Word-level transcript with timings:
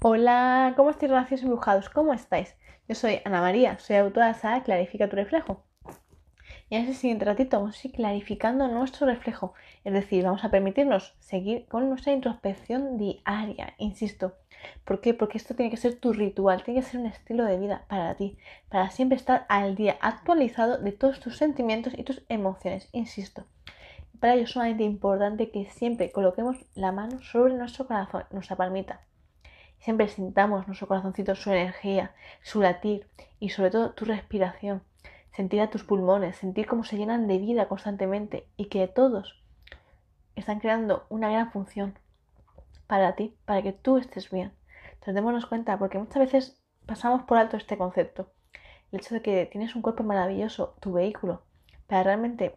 Hola, 0.00 0.74
¿cómo 0.76 0.90
estáis, 0.90 1.10
graciosos 1.10 1.42
embrujados? 1.42 1.90
¿Cómo 1.90 2.14
estáis? 2.14 2.54
Yo 2.86 2.94
soy 2.94 3.20
Ana 3.24 3.40
María, 3.40 3.80
soy 3.80 3.96
autora 3.96 4.28
de 4.28 4.34
Saga 4.34 4.62
Clarifica 4.62 5.08
tu 5.08 5.16
reflejo. 5.16 5.64
Y 6.70 6.76
en 6.76 6.84
ese 6.84 6.94
siguiente 6.94 7.24
ratito 7.24 7.58
vamos 7.58 7.82
a 7.82 7.88
ir 7.88 7.94
clarificando 7.94 8.68
nuestro 8.68 9.08
reflejo, 9.08 9.54
es 9.82 9.92
decir, 9.92 10.22
vamos 10.22 10.44
a 10.44 10.52
permitirnos 10.52 11.16
seguir 11.18 11.66
con 11.66 11.88
nuestra 11.88 12.12
introspección 12.12 12.96
diaria, 12.96 13.74
insisto. 13.78 14.34
¿Por 14.84 15.00
qué? 15.00 15.14
Porque 15.14 15.36
esto 15.36 15.56
tiene 15.56 15.68
que 15.68 15.76
ser 15.76 15.96
tu 15.96 16.12
ritual, 16.12 16.62
tiene 16.62 16.78
que 16.78 16.86
ser 16.86 17.00
un 17.00 17.06
estilo 17.06 17.44
de 17.44 17.58
vida 17.58 17.84
para 17.88 18.14
ti, 18.14 18.38
para 18.68 18.90
siempre 18.90 19.16
estar 19.16 19.46
al 19.48 19.74
día, 19.74 19.98
actualizado 20.00 20.78
de 20.78 20.92
todos 20.92 21.18
tus 21.18 21.36
sentimientos 21.36 21.92
y 21.96 22.04
tus 22.04 22.22
emociones, 22.28 22.88
insisto. 22.92 23.46
Para 24.20 24.34
ello 24.34 24.44
es 24.44 24.50
sumamente 24.50 24.84
importante 24.84 25.50
que 25.50 25.68
siempre 25.70 26.12
coloquemos 26.12 26.56
la 26.76 26.92
mano 26.92 27.20
sobre 27.20 27.54
nuestro 27.54 27.88
corazón, 27.88 28.22
nuestra 28.30 28.54
palmita. 28.54 29.00
Siempre 29.80 30.08
sintamos 30.08 30.66
nuestro 30.66 30.88
corazoncito, 30.88 31.34
su 31.34 31.50
energía, 31.50 32.12
su 32.42 32.60
latir 32.60 33.06
y 33.40 33.50
sobre 33.50 33.70
todo 33.70 33.92
tu 33.92 34.04
respiración. 34.04 34.82
Sentir 35.32 35.60
a 35.60 35.70
tus 35.70 35.84
pulmones, 35.84 36.36
sentir 36.36 36.66
cómo 36.66 36.84
se 36.84 36.96
llenan 36.96 37.28
de 37.28 37.38
vida 37.38 37.68
constantemente 37.68 38.48
y 38.56 38.66
que 38.66 38.88
todos 38.88 39.42
están 40.34 40.60
creando 40.60 41.06
una 41.08 41.30
gran 41.30 41.52
función 41.52 41.98
para 42.86 43.14
ti, 43.14 43.36
para 43.44 43.62
que 43.62 43.72
tú 43.72 43.98
estés 43.98 44.30
bien. 44.30 44.52
Entonces 44.94 45.14
démonos 45.14 45.46
cuenta, 45.46 45.78
porque 45.78 45.98
muchas 45.98 46.18
veces 46.18 46.62
pasamos 46.86 47.22
por 47.22 47.38
alto 47.38 47.56
este 47.56 47.78
concepto. 47.78 48.32
El 48.90 49.00
hecho 49.00 49.14
de 49.14 49.22
que 49.22 49.46
tienes 49.46 49.76
un 49.76 49.82
cuerpo 49.82 50.02
maravilloso, 50.02 50.74
tu 50.80 50.92
vehículo, 50.92 51.42
para 51.86 52.02
realmente 52.02 52.56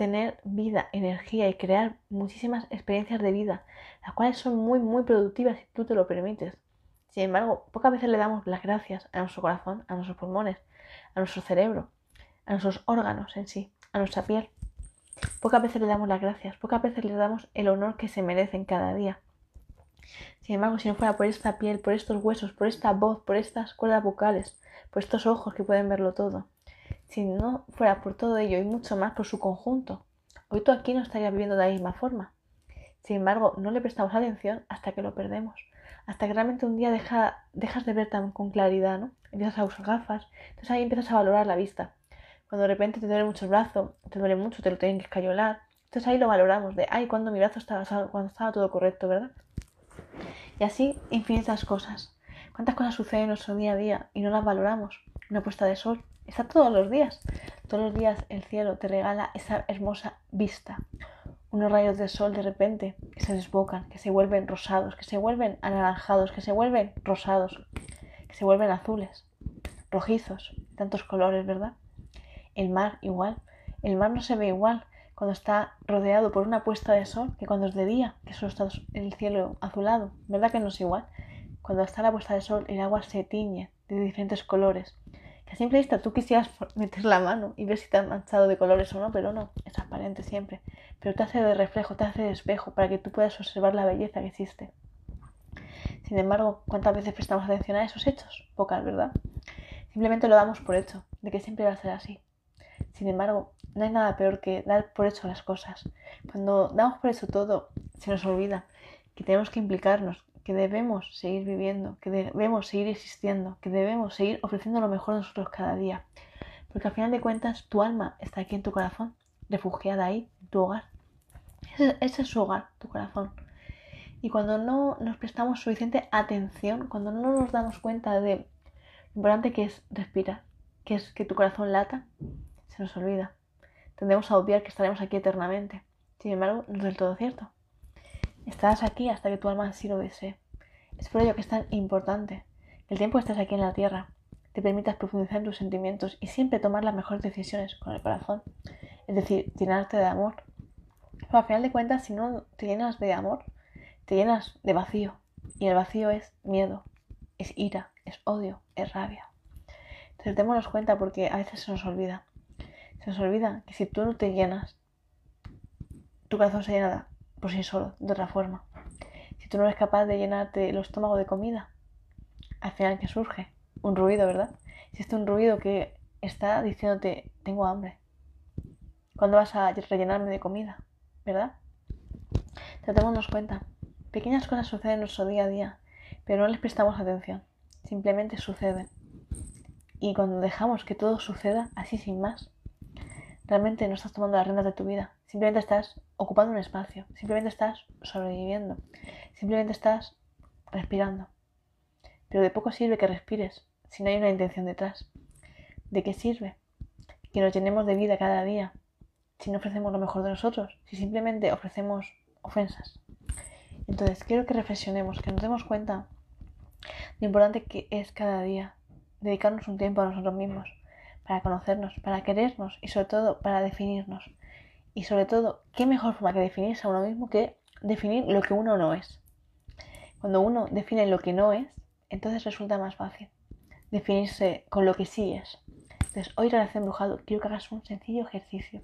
tener 0.00 0.40
vida, 0.44 0.88
energía 0.92 1.46
y 1.50 1.58
crear 1.58 1.98
muchísimas 2.08 2.66
experiencias 2.70 3.20
de 3.20 3.32
vida, 3.32 3.66
las 4.00 4.14
cuales 4.14 4.38
son 4.38 4.56
muy, 4.56 4.78
muy 4.78 5.02
productivas 5.02 5.58
si 5.58 5.66
tú 5.74 5.84
te 5.84 5.94
lo 5.94 6.06
permites. 6.06 6.56
Sin 7.10 7.24
embargo, 7.24 7.66
pocas 7.70 7.92
veces 7.92 8.08
le 8.08 8.16
damos 8.16 8.46
las 8.46 8.62
gracias 8.62 9.10
a 9.12 9.18
nuestro 9.18 9.42
corazón, 9.42 9.84
a 9.88 9.96
nuestros 9.96 10.16
pulmones, 10.16 10.56
a 11.14 11.20
nuestro 11.20 11.42
cerebro, 11.42 11.90
a 12.46 12.52
nuestros 12.52 12.82
órganos 12.86 13.36
en 13.36 13.46
sí, 13.46 13.74
a 13.92 13.98
nuestra 13.98 14.22
piel. 14.22 14.48
Pocas 15.42 15.60
veces 15.60 15.82
le 15.82 15.86
damos 15.86 16.08
las 16.08 16.22
gracias, 16.22 16.56
pocas 16.56 16.80
veces 16.80 17.04
le 17.04 17.12
damos 17.12 17.50
el 17.52 17.68
honor 17.68 17.98
que 17.98 18.08
se 18.08 18.22
merecen 18.22 18.64
cada 18.64 18.94
día. 18.94 19.20
Sin 20.40 20.54
embargo, 20.54 20.78
si 20.78 20.88
no 20.88 20.94
fuera 20.94 21.18
por 21.18 21.26
esta 21.26 21.58
piel, 21.58 21.78
por 21.80 21.92
estos 21.92 22.24
huesos, 22.24 22.54
por 22.54 22.68
esta 22.68 22.94
voz, 22.94 23.22
por 23.22 23.36
estas 23.36 23.74
cuerdas 23.74 24.02
vocales, 24.02 24.58
por 24.90 25.02
estos 25.02 25.26
ojos 25.26 25.52
que 25.52 25.62
pueden 25.62 25.90
verlo 25.90 26.14
todo, 26.14 26.46
si 27.10 27.24
no 27.24 27.64
fuera 27.70 28.02
por 28.02 28.14
todo 28.14 28.38
ello 28.38 28.58
y 28.58 28.64
mucho 28.64 28.96
más 28.96 29.12
por 29.12 29.26
su 29.26 29.40
conjunto, 29.40 30.06
hoy 30.48 30.62
tú 30.62 30.70
aquí 30.70 30.94
no 30.94 31.02
estarías 31.02 31.32
viviendo 31.32 31.56
de 31.56 31.66
la 31.66 31.72
misma 31.72 31.92
forma. 31.92 32.32
Sin 33.02 33.16
embargo, 33.16 33.54
no 33.58 33.72
le 33.72 33.80
prestamos 33.80 34.14
atención 34.14 34.64
hasta 34.68 34.92
que 34.92 35.02
lo 35.02 35.12
perdemos, 35.12 35.56
hasta 36.06 36.28
que 36.28 36.34
realmente 36.34 36.66
un 36.66 36.76
día 36.76 36.92
deja, 36.92 37.44
dejas 37.52 37.84
de 37.84 37.94
ver 37.94 38.08
tan 38.08 38.30
con 38.30 38.52
claridad, 38.52 39.00
¿no? 39.00 39.10
Empiezas 39.32 39.58
a 39.58 39.64
usar 39.64 39.84
gafas, 39.84 40.28
entonces 40.50 40.70
ahí 40.70 40.82
empiezas 40.82 41.10
a 41.10 41.16
valorar 41.16 41.48
la 41.48 41.56
vista. 41.56 41.96
Cuando 42.48 42.62
de 42.62 42.68
repente 42.68 43.00
te 43.00 43.06
duele 43.06 43.24
mucho 43.24 43.44
el 43.44 43.50
brazo, 43.50 43.96
te 44.08 44.20
duele 44.20 44.36
mucho, 44.36 44.62
te 44.62 44.70
lo 44.70 44.78
tienen 44.78 44.98
que 44.98 45.04
escayolar, 45.04 45.62
entonces 45.86 46.06
ahí 46.06 46.18
lo 46.18 46.28
valoramos, 46.28 46.76
de, 46.76 46.86
ay, 46.90 47.08
cuando 47.08 47.32
mi 47.32 47.40
brazo 47.40 47.58
estaba, 47.58 47.84
cuando 48.08 48.28
estaba 48.28 48.52
todo 48.52 48.70
correcto, 48.70 49.08
¿verdad? 49.08 49.32
Y 50.60 50.64
así 50.64 50.96
infinitas 51.10 51.64
cosas. 51.64 52.16
¿Cuántas 52.54 52.76
cosas 52.76 52.94
suceden 52.94 53.22
en 53.22 53.28
nuestro 53.28 53.56
día 53.56 53.72
a 53.72 53.76
día 53.76 54.10
y 54.14 54.20
no 54.20 54.30
las 54.30 54.44
valoramos? 54.44 55.00
Una 55.28 55.42
puesta 55.42 55.64
de 55.64 55.74
sol, 55.74 56.04
Está 56.30 56.44
todos 56.44 56.70
los 56.70 56.88
días. 56.88 57.20
Todos 57.66 57.86
los 57.86 57.92
días 57.92 58.24
el 58.28 58.44
cielo 58.44 58.78
te 58.78 58.86
regala 58.86 59.30
esa 59.34 59.64
hermosa 59.66 60.14
vista. 60.30 60.78
Unos 61.50 61.72
rayos 61.72 61.98
de 61.98 62.06
sol 62.06 62.32
de 62.32 62.42
repente 62.42 62.94
que 63.12 63.18
se 63.18 63.34
desbocan, 63.34 63.88
que 63.88 63.98
se 63.98 64.10
vuelven 64.10 64.46
rosados, 64.46 64.94
que 64.94 65.02
se 65.02 65.18
vuelven 65.18 65.58
anaranjados, 65.60 66.30
que 66.30 66.40
se 66.40 66.52
vuelven 66.52 66.92
rosados, 67.02 67.66
que 68.28 68.34
se 68.36 68.44
vuelven 68.44 68.70
azules, 68.70 69.26
rojizos, 69.90 70.54
tantos 70.76 71.02
colores, 71.02 71.44
¿verdad? 71.44 71.72
El 72.54 72.68
mar 72.68 72.98
igual. 73.00 73.38
El 73.82 73.96
mar 73.96 74.12
no 74.12 74.20
se 74.20 74.36
ve 74.36 74.46
igual 74.46 74.84
cuando 75.16 75.32
está 75.32 75.72
rodeado 75.84 76.30
por 76.30 76.46
una 76.46 76.62
puesta 76.62 76.92
de 76.92 77.06
sol 77.06 77.34
que 77.40 77.46
cuando 77.46 77.66
es 77.66 77.74
de 77.74 77.86
día, 77.86 78.14
que 78.24 78.34
solo 78.34 78.50
está 78.50 78.68
el 78.94 79.14
cielo 79.14 79.56
azulado. 79.60 80.12
¿Verdad 80.28 80.52
que 80.52 80.60
no 80.60 80.68
es 80.68 80.80
igual? 80.80 81.06
Cuando 81.60 81.82
está 81.82 82.02
la 82.02 82.12
puesta 82.12 82.34
de 82.34 82.40
sol, 82.40 82.66
el 82.68 82.80
agua 82.80 83.02
se 83.02 83.24
tiñe 83.24 83.68
de 83.88 83.98
diferentes 83.98 84.44
colores 84.44 84.96
a 85.50 85.56
simple 85.56 85.78
vista 85.78 86.00
tú 86.00 86.12
quisieras 86.12 86.48
meter 86.76 87.04
la 87.04 87.18
mano 87.18 87.54
y 87.56 87.64
ver 87.64 87.76
si 87.76 87.90
te 87.90 87.96
han 87.96 88.08
manchado 88.08 88.46
de 88.46 88.56
colores 88.56 88.92
o 88.94 89.00
no, 89.00 89.10
pero 89.10 89.32
no, 89.32 89.50
es 89.64 89.72
transparente 89.72 90.22
siempre. 90.22 90.60
Pero 91.00 91.14
te 91.14 91.24
hace 91.24 91.42
de 91.42 91.54
reflejo, 91.54 91.96
te 91.96 92.04
hace 92.04 92.22
de 92.22 92.30
espejo 92.30 92.70
para 92.70 92.88
que 92.88 92.98
tú 92.98 93.10
puedas 93.10 93.38
observar 93.40 93.74
la 93.74 93.84
belleza 93.84 94.20
que 94.20 94.28
existe. 94.28 94.70
Sin 96.04 96.18
embargo, 96.18 96.62
¿cuántas 96.68 96.94
veces 96.94 97.14
prestamos 97.14 97.44
atención 97.44 97.76
a 97.76 97.84
esos 97.84 98.06
hechos? 98.06 98.48
Pocas, 98.54 98.84
¿verdad? 98.84 99.10
Simplemente 99.92 100.28
lo 100.28 100.36
damos 100.36 100.60
por 100.60 100.76
hecho, 100.76 101.04
de 101.20 101.30
que 101.32 101.40
siempre 101.40 101.64
va 101.64 101.72
a 101.72 101.76
ser 101.76 101.90
así. 101.90 102.20
Sin 102.92 103.08
embargo, 103.08 103.52
no 103.74 103.84
hay 103.84 103.90
nada 103.90 104.16
peor 104.16 104.40
que 104.40 104.62
dar 104.62 104.92
por 104.92 105.06
hecho 105.06 105.26
las 105.26 105.42
cosas. 105.42 105.88
Cuando 106.30 106.68
damos 106.68 106.98
por 106.98 107.10
hecho 107.10 107.26
todo, 107.26 107.70
se 107.98 108.10
nos 108.10 108.24
olvida 108.24 108.66
que 109.16 109.24
tenemos 109.24 109.50
que 109.50 109.58
implicarnos, 109.58 110.24
que 110.44 110.54
debemos 110.54 111.16
seguir 111.16 111.44
viviendo, 111.44 111.96
que 112.00 112.10
debemos 112.10 112.66
seguir 112.66 112.88
existiendo, 112.88 113.58
que 113.60 113.70
debemos 113.70 114.14
seguir 114.14 114.38
ofreciendo 114.42 114.80
lo 114.80 114.88
mejor 114.88 115.14
de 115.14 115.20
nosotros 115.20 115.48
cada 115.50 115.76
día. 115.76 116.04
Porque 116.72 116.88
al 116.88 116.94
final 116.94 117.10
de 117.10 117.20
cuentas 117.20 117.66
tu 117.68 117.82
alma 117.82 118.16
está 118.20 118.42
aquí 118.42 118.54
en 118.54 118.62
tu 118.62 118.70
corazón, 118.70 119.14
refugiada 119.48 120.06
ahí, 120.06 120.28
en 120.40 120.48
tu 120.48 120.60
hogar. 120.60 120.84
Ese, 122.00 122.22
es 122.22 122.28
su 122.28 122.40
hogar, 122.40 122.68
tu 122.78 122.88
corazón. 122.88 123.32
Y 124.22 124.30
cuando 124.30 124.58
no 124.58 124.96
nos 125.00 125.16
prestamos 125.16 125.60
suficiente 125.60 126.08
atención, 126.12 126.88
cuando 126.88 127.10
no 127.10 127.32
nos 127.32 127.52
damos 127.52 127.78
cuenta 127.78 128.20
de 128.20 128.36
lo 128.36 129.16
importante 129.16 129.52
que 129.52 129.64
es 129.64 129.82
respirar, 129.90 130.42
que 130.84 130.94
es 130.94 131.12
que 131.12 131.24
tu 131.24 131.34
corazón 131.34 131.72
lata, 131.72 132.06
se 132.68 132.82
nos 132.82 132.96
olvida. 132.96 133.32
Tendemos 133.96 134.30
a 134.30 134.38
obviar 134.38 134.62
que 134.62 134.68
estaremos 134.68 135.00
aquí 135.00 135.16
eternamente. 135.16 135.82
Sin 136.20 136.32
embargo, 136.32 136.64
no 136.68 136.78
es 136.78 136.84
del 136.84 136.96
todo 136.96 137.16
cierto. 137.16 137.50
Estarás 138.46 138.82
aquí 138.82 139.08
hasta 139.08 139.30
que 139.30 139.38
tu 139.38 139.48
alma 139.48 139.68
así 139.68 139.88
lo 139.88 139.98
desee. 139.98 140.38
Es 140.98 141.08
por 141.08 141.22
ello 141.22 141.34
que 141.34 141.40
es 141.40 141.48
tan 141.48 141.66
importante 141.70 142.44
que 142.86 142.94
el 142.94 142.98
tiempo 142.98 143.18
que 143.18 143.22
estés 143.22 143.38
aquí 143.38 143.54
en 143.54 143.60
la 143.60 143.72
tierra 143.72 144.12
te 144.52 144.62
permitas 144.62 144.96
profundizar 144.96 145.38
en 145.38 145.44
tus 145.44 145.56
sentimientos 145.56 146.18
y 146.20 146.26
siempre 146.26 146.58
tomar 146.58 146.84
las 146.84 146.94
mejores 146.94 147.22
decisiones 147.22 147.76
con 147.76 147.94
el 147.94 148.02
corazón. 148.02 148.42
Es 149.06 149.14
decir, 149.14 149.52
llenarte 149.54 149.96
de 149.96 150.04
amor. 150.04 150.42
Pero 151.18 151.38
al 151.38 151.44
final 151.44 151.62
de 151.62 151.72
cuentas, 151.72 152.04
si 152.04 152.12
no 152.12 152.42
te 152.56 152.66
llenas 152.66 152.98
de 152.98 153.12
amor, 153.12 153.44
te 154.04 154.16
llenas 154.16 154.58
de 154.62 154.72
vacío. 154.72 155.20
Y 155.58 155.68
el 155.68 155.74
vacío 155.74 156.10
es 156.10 156.32
miedo, 156.42 156.84
es 157.38 157.52
ira, 157.56 157.92
es 158.04 158.20
odio, 158.24 158.62
es 158.74 158.92
rabia. 158.92 159.30
Entonces 160.10 160.36
démonos 160.36 160.68
cuenta 160.68 160.98
porque 160.98 161.28
a 161.28 161.36
veces 161.36 161.60
se 161.60 161.70
nos 161.70 161.84
olvida. 161.84 162.26
Se 163.04 163.10
nos 163.10 163.18
olvida 163.18 163.62
que 163.66 163.74
si 163.74 163.86
tú 163.86 164.04
no 164.04 164.16
te 164.16 164.32
llenas, 164.32 164.76
tu 166.28 166.36
corazón 166.36 166.62
se 166.62 166.72
llena 166.72 167.08
por 167.40 167.50
sí 167.50 167.62
solo, 167.62 167.94
de 167.98 168.12
otra 168.12 168.28
forma. 168.28 168.64
Si 169.38 169.48
tú 169.48 169.58
no 169.58 169.64
eres 169.64 169.76
capaz 169.76 170.04
de 170.06 170.18
llenarte 170.18 170.68
el 170.68 170.76
estómago 170.76 171.16
de 171.16 171.26
comida, 171.26 171.70
al 172.60 172.72
final 172.72 172.98
que 172.98 173.08
surge 173.08 173.52
un 173.82 173.96
ruido, 173.96 174.26
¿verdad? 174.26 174.50
Si 174.92 175.02
es 175.02 175.12
un 175.12 175.26
ruido 175.26 175.58
que 175.58 175.94
está 176.20 176.62
diciéndote, 176.62 177.30
tengo 177.42 177.66
hambre. 177.66 177.98
¿Cuándo 179.16 179.38
vas 179.38 179.54
a 179.54 179.72
rellenarme 179.72 180.30
de 180.30 180.40
comida? 180.40 180.78
¿Verdad? 181.24 181.54
Tratémonos 182.82 183.28
cuenta. 183.28 183.62
Pequeñas 184.10 184.46
cosas 184.46 184.66
suceden 184.66 184.94
en 184.94 185.00
nuestro 185.00 185.26
día 185.26 185.44
a 185.44 185.48
día, 185.48 185.78
pero 186.24 186.42
no 186.42 186.48
les 186.48 186.60
prestamos 186.60 186.98
atención. 186.98 187.42
Simplemente 187.84 188.36
suceden. 188.36 188.88
Y 189.98 190.14
cuando 190.14 190.40
dejamos 190.40 190.84
que 190.84 190.94
todo 190.94 191.18
suceda 191.20 191.68
así 191.76 191.98
sin 191.98 192.20
más, 192.20 192.50
realmente 193.44 193.86
no 193.88 193.94
estás 193.94 194.12
tomando 194.12 194.36
las 194.36 194.46
riendas 194.46 194.64
de 194.64 194.72
tu 194.72 194.84
vida. 194.84 195.12
Simplemente 195.30 195.60
estás 195.60 195.94
ocupando 196.16 196.50
un 196.50 196.58
espacio, 196.58 197.06
simplemente 197.14 197.50
estás 197.50 197.84
sobreviviendo, 198.02 198.78
simplemente 199.38 199.70
estás 199.70 200.16
respirando. 200.72 201.28
Pero 202.28 202.42
de 202.42 202.50
poco 202.50 202.72
sirve 202.72 202.98
que 202.98 203.06
respires 203.06 203.64
si 203.90 204.02
no 204.02 204.10
hay 204.10 204.16
una 204.16 204.30
intención 204.30 204.66
detrás. 204.66 205.08
¿De 205.88 206.02
qué 206.02 206.14
sirve 206.14 206.56
que 207.32 207.40
nos 207.40 207.54
llenemos 207.54 207.86
de 207.86 207.94
vida 207.94 208.18
cada 208.18 208.42
día 208.42 208.72
si 209.38 209.52
no 209.52 209.58
ofrecemos 209.58 209.92
lo 209.92 210.00
mejor 210.00 210.24
de 210.24 210.30
nosotros, 210.30 210.76
si 210.86 210.96
simplemente 210.96 211.52
ofrecemos 211.52 212.12
ofensas? 212.42 212.98
Entonces, 213.86 214.24
quiero 214.24 214.46
que 214.46 214.54
reflexionemos, 214.54 215.22
que 215.22 215.30
nos 215.30 215.42
demos 215.42 215.62
cuenta 215.62 216.08
de 216.80 216.88
lo 217.20 217.26
importante 217.26 217.62
que 217.62 217.86
es 217.92 218.10
cada 218.10 218.42
día 218.42 218.74
dedicarnos 219.20 219.68
un 219.68 219.78
tiempo 219.78 220.00
a 220.00 220.06
nosotros 220.06 220.34
mismos, 220.34 220.68
para 221.22 221.40
conocernos, 221.40 221.94
para 222.02 222.24
querernos 222.24 222.76
y 222.82 222.88
sobre 222.88 223.06
todo 223.06 223.38
para 223.38 223.60
definirnos. 223.60 224.24
Y 224.94 225.04
sobre 225.04 225.26
todo, 225.26 225.62
¿qué 225.74 225.86
mejor 225.86 226.14
forma 226.14 226.32
que 226.32 226.40
definirse 226.40 226.86
a 226.86 226.90
uno 226.90 227.00
mismo 227.00 227.30
que 227.30 227.56
definir 227.82 228.24
lo 228.26 228.42
que 228.42 228.54
uno 228.54 228.76
no 228.76 228.94
es? 228.94 229.20
Cuando 230.20 230.40
uno 230.40 230.66
define 230.70 231.06
lo 231.06 231.18
que 231.18 231.32
no 231.32 231.52
es, 231.52 231.66
entonces 232.08 232.44
resulta 232.44 232.76
más 232.76 232.96
fácil 232.96 233.28
definirse 233.90 234.64
con 234.68 234.84
lo 234.84 234.94
que 234.94 235.04
sí 235.04 235.32
es. 235.32 235.58
Entonces, 235.92 236.32
hoy 236.36 236.48
Relación 236.48 236.82
Embrujado 236.82 237.20
quiero 237.24 237.40
que 237.40 237.48
hagas 237.48 237.70
un 237.72 237.84
sencillo 237.84 238.26
ejercicio, 238.26 238.82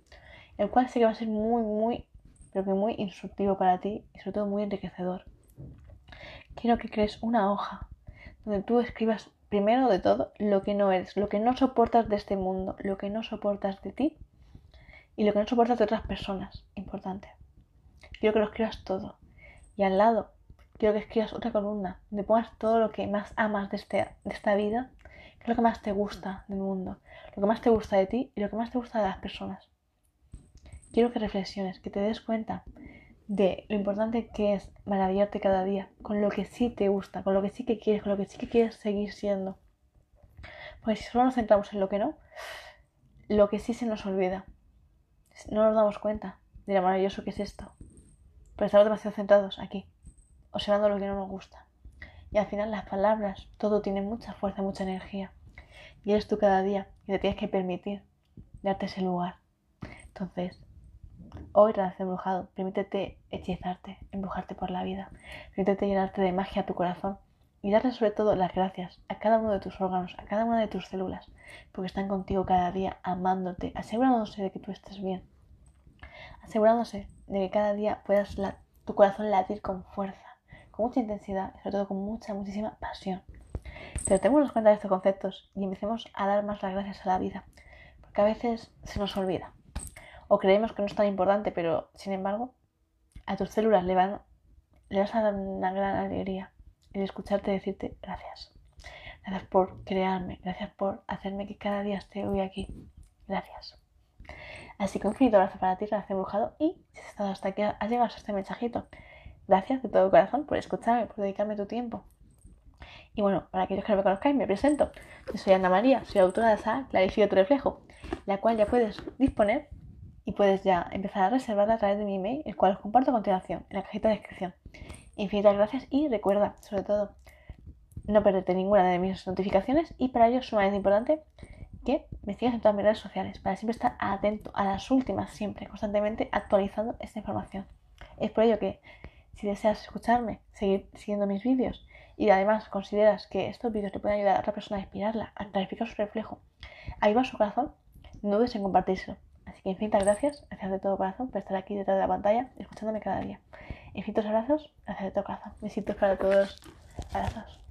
el 0.59 0.71
cual 0.71 0.89
sé 0.89 0.99
que 0.99 1.05
va 1.05 1.13
a 1.13 1.15
ser 1.15 1.29
muy, 1.29 1.63
muy, 1.63 2.07
pero 2.53 2.65
que 2.65 2.73
muy 2.73 2.95
instructivo 2.99 3.59
para 3.59 3.81
ti 3.81 4.05
y 4.15 4.19
sobre 4.21 4.33
todo 4.33 4.47
muy 4.47 4.63
enriquecedor. 4.63 5.25
quiero 6.55 6.79
que 6.79 6.89
crees 6.89 7.23
una 7.23 7.53
hoja 7.53 7.89
donde 8.45 8.63
tú 8.63 8.81
escribas 8.81 9.31
primero 9.49 9.89
de 9.89 9.99
todo 9.99 10.33
lo 10.39 10.63
que 10.63 10.75
no 10.75 10.91
eres, 10.93 11.17
lo 11.17 11.29
que 11.29 11.41
no 11.41 11.57
soportas 11.57 12.09
de 12.09 12.17
este 12.17 12.37
mundo, 12.37 12.77
lo 12.79 12.97
que 12.97 13.11
no 13.11 13.23
soportas 13.23 13.83
de 13.83 13.93
ti 13.93 14.19
y 15.17 15.25
lo 15.25 15.33
que 15.33 15.39
no 15.41 15.47
soportas 15.47 15.79
de 15.79 15.85
otras 15.85 16.07
personas. 16.07 16.65
Importante. 16.75 17.29
Quiero 18.21 18.35
que 18.35 18.41
lo 18.41 18.45
escribas 18.47 18.85
todo. 18.85 19.19
Y 19.77 19.83
al 19.83 19.99
lado, 19.99 20.33
quiero 20.79 20.95
que 20.95 21.01
escribas 21.01 21.33
otra 21.33 21.53
columna 21.53 22.01
donde 22.11 22.25
pongas 22.25 22.57
todo 22.59 22.79
lo 22.79 22.93
que 22.93 23.07
más 23.07 23.33
amas 23.37 23.71
de, 23.71 23.77
este, 23.77 23.97
de 24.25 24.35
esta 24.35 24.55
vida, 24.55 24.91
que 25.39 25.43
es 25.43 25.49
lo 25.49 25.55
que 25.55 25.63
más 25.63 25.83
te 25.83 25.93
gusta 25.93 26.45
del 26.49 26.59
mundo, 26.59 26.99
lo 27.35 27.43
que 27.43 27.47
más 27.47 27.61
te 27.61 27.71
gusta 27.71 27.97
de 27.97 28.07
ti 28.07 28.33
y 28.35 28.41
lo 28.41 28.51
que 28.51 28.57
más 28.57 28.71
te 28.71 28.79
gusta 28.79 28.99
de 28.99 29.09
las 29.09 29.19
personas. 29.19 29.71
Quiero 30.93 31.13
que 31.13 31.19
reflexiones, 31.19 31.81
que 31.81 31.91
te 31.91 32.01
des 32.01 32.21
cuenta 32.21 32.65
de 33.29 33.67
lo 33.69 33.77
importante 33.77 34.29
que 34.29 34.55
es 34.55 34.71
maravillarte 34.85 35.41
cada 35.41 35.65
día 35.65 35.91
con 36.03 36.23
lo 36.23 36.31
que 36.31 36.45
sí 36.45 36.71
te 36.71 36.89
gusta, 36.89 37.23
con 37.23 37.35
lo 37.35 37.43
que 37.43 37.51
sí 37.51 37.65
que 37.65 37.79
quieres, 37.79 38.03
con 38.03 38.13
lo 38.13 38.17
que 38.17 38.27
sí 38.27 38.39
que 38.39 38.49
quieres 38.49 38.77
seguir 38.77 39.13
siendo. 39.13 39.59
Porque 40.81 40.97
si 40.97 41.05
solo 41.05 41.25
nos 41.25 41.35
centramos 41.35 41.73
en 41.73 41.81
lo 41.81 41.89
que 41.89 41.99
no, 41.99 42.17
lo 43.29 43.49
que 43.49 43.59
sí 43.59 43.75
se 43.75 43.87
nos 43.87 44.07
olvida. 44.07 44.47
No 45.51 45.65
nos 45.65 45.75
damos 45.75 45.99
cuenta 45.99 46.39
de 46.67 46.75
lo 46.75 46.83
maravilloso 46.83 47.25
que 47.25 47.31
es 47.31 47.41
esto. 47.41 47.73
Pero 48.57 48.67
estamos 48.67 48.87
demasiado 48.87 49.15
centrados 49.15 49.59
aquí, 49.59 49.87
observando 50.51 50.89
lo 50.89 50.99
que 50.99 51.07
no 51.07 51.15
nos 51.15 51.29
gusta. 51.29 51.67
Y 52.31 52.39
al 52.39 52.47
final 52.47 52.71
las 52.71 52.89
palabras, 52.89 53.49
todo 53.59 53.83
tiene 53.83 54.03
mucha 54.03 54.35
fuerza, 54.35 54.63
mucha 54.63 54.85
energía. 54.85 55.33
Y 56.05 56.13
eres 56.13 56.27
tú 56.27 56.39
cada 56.39 56.63
día 56.63 56.89
y 57.07 57.13
te 57.13 57.19
tienes 57.19 57.39
que 57.39 57.49
permitir 57.49 58.03
darte 58.63 58.87
ese 58.87 59.03
lugar. 59.03 59.37
Entonces, 60.09 60.59
Hoy 61.53 61.73
has 61.79 61.99
embrujado, 62.01 62.49
permítete 62.55 63.19
hechizarte, 63.31 63.99
embrujarte 64.11 64.55
por 64.55 64.71
la 64.71 64.85
vida, 64.85 65.11
permítete 65.55 65.87
llenarte 65.87 66.21
de 66.23 66.33
magia 66.33 66.63
a 66.63 66.67
tu 66.67 66.75
corazón 66.75 67.19
y 67.63 67.71
darle 67.71 67.93
sobre 67.93 68.11
todo 68.11 68.35
las 68.35 68.55
gracias 68.55 69.01
a 69.09 69.19
cada 69.19 69.39
uno 69.39 69.53
de 69.53 69.61
tus 69.61 69.81
órganos, 69.81 70.15
a 70.19 70.25
cada 70.25 70.45
una 70.45 70.61
de 70.61 70.69
tus 70.69 70.87
células, 70.89 71.31
porque 71.73 71.87
están 71.87 72.09
contigo 72.09 72.47
cada 72.47 72.71
día 72.73 72.99
amándote, 73.03 73.73
asegurándose 73.75 74.43
de 74.43 74.51
que 74.51 74.59
tú 74.59 74.71
estés 74.71 75.03
bien, 75.03 75.23
asegurándose 76.43 77.09
de 77.27 77.41
que 77.41 77.51
cada 77.51 77.75
día 77.75 78.03
puedas 78.05 78.37
tu 78.85 78.95
corazón 78.95 79.31
latir 79.31 79.61
con 79.63 79.85
fuerza, 79.85 80.39
con 80.71 80.87
mucha 80.87 81.01
intensidad 81.01 81.55
y 81.55 81.59
sobre 81.59 81.73
todo 81.73 81.89
con 81.89 81.99
mucha, 81.99 82.35
muchísima 82.35 82.77
pasión. 82.79 83.23
Pero 84.07 84.21
tenemos 84.21 84.53
cuenta 84.53 84.71
de 84.71 84.77
estos 84.77 84.89
conceptos 84.89 85.51
y 85.55 85.65
empecemos 85.65 86.09
a 86.15 86.27
dar 86.27 86.45
más 86.45 86.63
las 86.63 86.73
gracias 86.73 87.05
a 87.05 87.09
la 87.09 87.19
vida, 87.19 87.45
porque 88.01 88.21
a 88.21 88.25
veces 88.25 88.71
se 88.85 88.99
nos 88.99 89.17
olvida 89.17 89.53
o 90.29 90.39
creemos 90.39 90.73
que 90.73 90.83
no 90.83 90.87
es 90.87 90.95
tan 90.95 91.07
importante, 91.07 91.53
pero 91.53 91.91
sin 91.95 92.13
embargo, 92.13 92.55
a 93.27 93.37
tus 93.37 93.51
células 93.51 93.85
le, 93.85 93.95
van, 93.95 94.21
le 94.89 95.01
vas 95.01 95.15
a 95.15 95.23
dar 95.23 95.35
una 95.35 95.73
gran 95.73 95.97
alegría 95.97 96.53
el 96.99 97.05
escucharte 97.05 97.51
decirte 97.51 97.97
gracias. 98.03 98.53
Gracias 99.27 99.49
por 99.49 99.83
crearme, 99.85 100.39
gracias 100.43 100.71
por 100.71 101.03
hacerme 101.07 101.47
que 101.47 101.57
cada 101.57 101.83
día 101.83 101.99
esté 101.99 102.27
hoy 102.27 102.41
aquí. 102.41 102.69
Gracias. 103.27 103.79
Así 104.79 105.01
que 105.01 105.09
un 105.09 105.15
finito 105.15 105.37
abrazo 105.37 105.59
para 105.59 105.77
ti, 105.77 105.87
gracias 105.87 106.11
embrujado. 106.11 106.55
Y 106.59 106.77
si 106.93 107.01
has 107.01 107.09
estado 107.09 107.31
hasta 107.31 107.49
aquí, 107.49 107.63
has 107.63 107.89
llegado 107.89 108.07
hasta 108.07 108.19
este 108.19 108.33
mensajito. 108.33 108.87
Gracias 109.49 109.83
de 109.83 109.89
todo 109.89 110.11
corazón 110.11 110.47
por 110.47 110.59
escucharme, 110.59 111.07
por 111.07 111.17
dedicarme 111.17 111.57
tu 111.57 111.67
tiempo. 111.67 112.05
Y 113.15 113.23
bueno, 113.23 113.49
para 113.51 113.65
aquellos 113.65 113.85
que 113.85 113.93
no 113.93 113.99
me 113.99 114.03
conozcáis, 114.03 114.37
me 114.37 114.47
presento. 114.47 114.93
Yo 115.33 115.39
soy 115.39 115.55
Ana 115.55 115.71
María, 115.71 116.05
soy 116.05 116.21
autora 116.21 116.49
de 116.49 116.55
esa 116.55 116.87
Clarifica 116.91 117.29
tu 117.29 117.35
reflejo, 117.35 117.81
la 118.27 118.39
cual 118.39 118.59
ya 118.59 118.67
puedes 118.67 119.03
disponer 119.19 119.69
y 120.25 120.33
puedes 120.33 120.63
ya 120.65 120.87
empezar 120.93 121.23
a 121.23 121.31
reservarla 121.31 121.75
a 121.75 121.79
través 121.79 121.99
de 121.99 122.05
mi 122.05 122.17
email, 122.17 122.43
el 122.45 122.57
cual 122.57 122.73
os 122.73 122.79
comparto 122.79 123.11
a 123.11 123.15
continuación 123.15 123.65
en 123.71 123.77
la 123.77 123.85
cajita 123.85 124.09
de 124.09 124.17
descripción. 124.17 124.55
Infinitas 125.17 125.57
gracias 125.57 125.87
y 125.91 126.09
recuerda, 126.09 126.55
sobre 126.61 126.83
todo, 126.83 127.11
no 128.05 128.23
perderte 128.23 128.55
ninguna 128.55 128.85
de 128.85 128.99
mis 128.99 129.27
notificaciones 129.27 129.95
y 129.99 130.09
para 130.09 130.29
ello 130.29 130.39
es 130.39 130.47
sumamente 130.47 130.77
importante 130.77 131.21
que 131.85 132.07
me 132.23 132.35
sigas 132.35 132.55
en 132.55 132.61
todas 132.61 132.75
mis 132.75 132.85
redes 132.85 132.99
sociales 132.99 133.39
para 133.39 133.57
siempre 133.57 133.73
estar 133.73 133.97
atento 133.99 134.51
a 134.55 134.65
las 134.65 134.91
últimas, 134.91 135.31
siempre, 135.31 135.69
constantemente 135.69 136.29
actualizando 136.33 136.97
esta 137.01 137.19
información. 137.19 137.67
Es 138.19 138.31
por 138.31 138.45
ello 138.45 138.59
que 138.59 138.81
si 139.37 139.47
deseas 139.47 139.83
escucharme, 139.83 140.41
seguir 140.53 140.89
siguiendo 140.95 141.27
mis 141.27 141.43
vídeos 141.43 141.87
y 142.17 142.31
además 142.31 142.69
consideras 142.69 143.27
que 143.27 143.49
estos 143.49 143.73
vídeos 143.73 143.93
le 143.93 144.01
pueden 144.01 144.19
ayudar 144.19 144.37
a 144.37 144.41
otra 144.41 144.53
persona 144.53 144.79
a 144.79 144.83
inspirarla, 144.83 145.33
a 145.35 145.47
clarificar 145.47 145.89
su 145.89 145.95
reflejo, 145.97 146.41
a 147.01 147.07
a 147.07 147.25
su 147.25 147.37
corazón, 147.39 147.73
no 148.23 148.39
dudes 148.39 148.55
en 148.55 148.63
compartírselo. 148.63 149.17
Así 149.45 149.63
que 149.63 149.71
infinitas 149.71 150.05
gracias, 150.05 150.45
gracias 150.51 150.71
de 150.71 150.79
todo 150.79 150.97
corazón 150.97 151.29
por 151.29 151.41
estar 151.41 151.57
aquí 151.57 151.75
detrás 151.75 151.97
de 151.97 152.03
la 152.03 152.09
pantalla, 152.09 152.51
escuchándome 152.59 153.01
cada 153.01 153.21
día. 153.21 153.41
Infinitos 153.97 154.27
abrazos, 154.27 154.71
de 154.87 155.11
todo 155.11 155.25
corazón. 155.25 155.55
Besitos 155.63 155.97
para 155.97 156.19
todos. 156.19 156.61
Abrazos. 157.15 157.66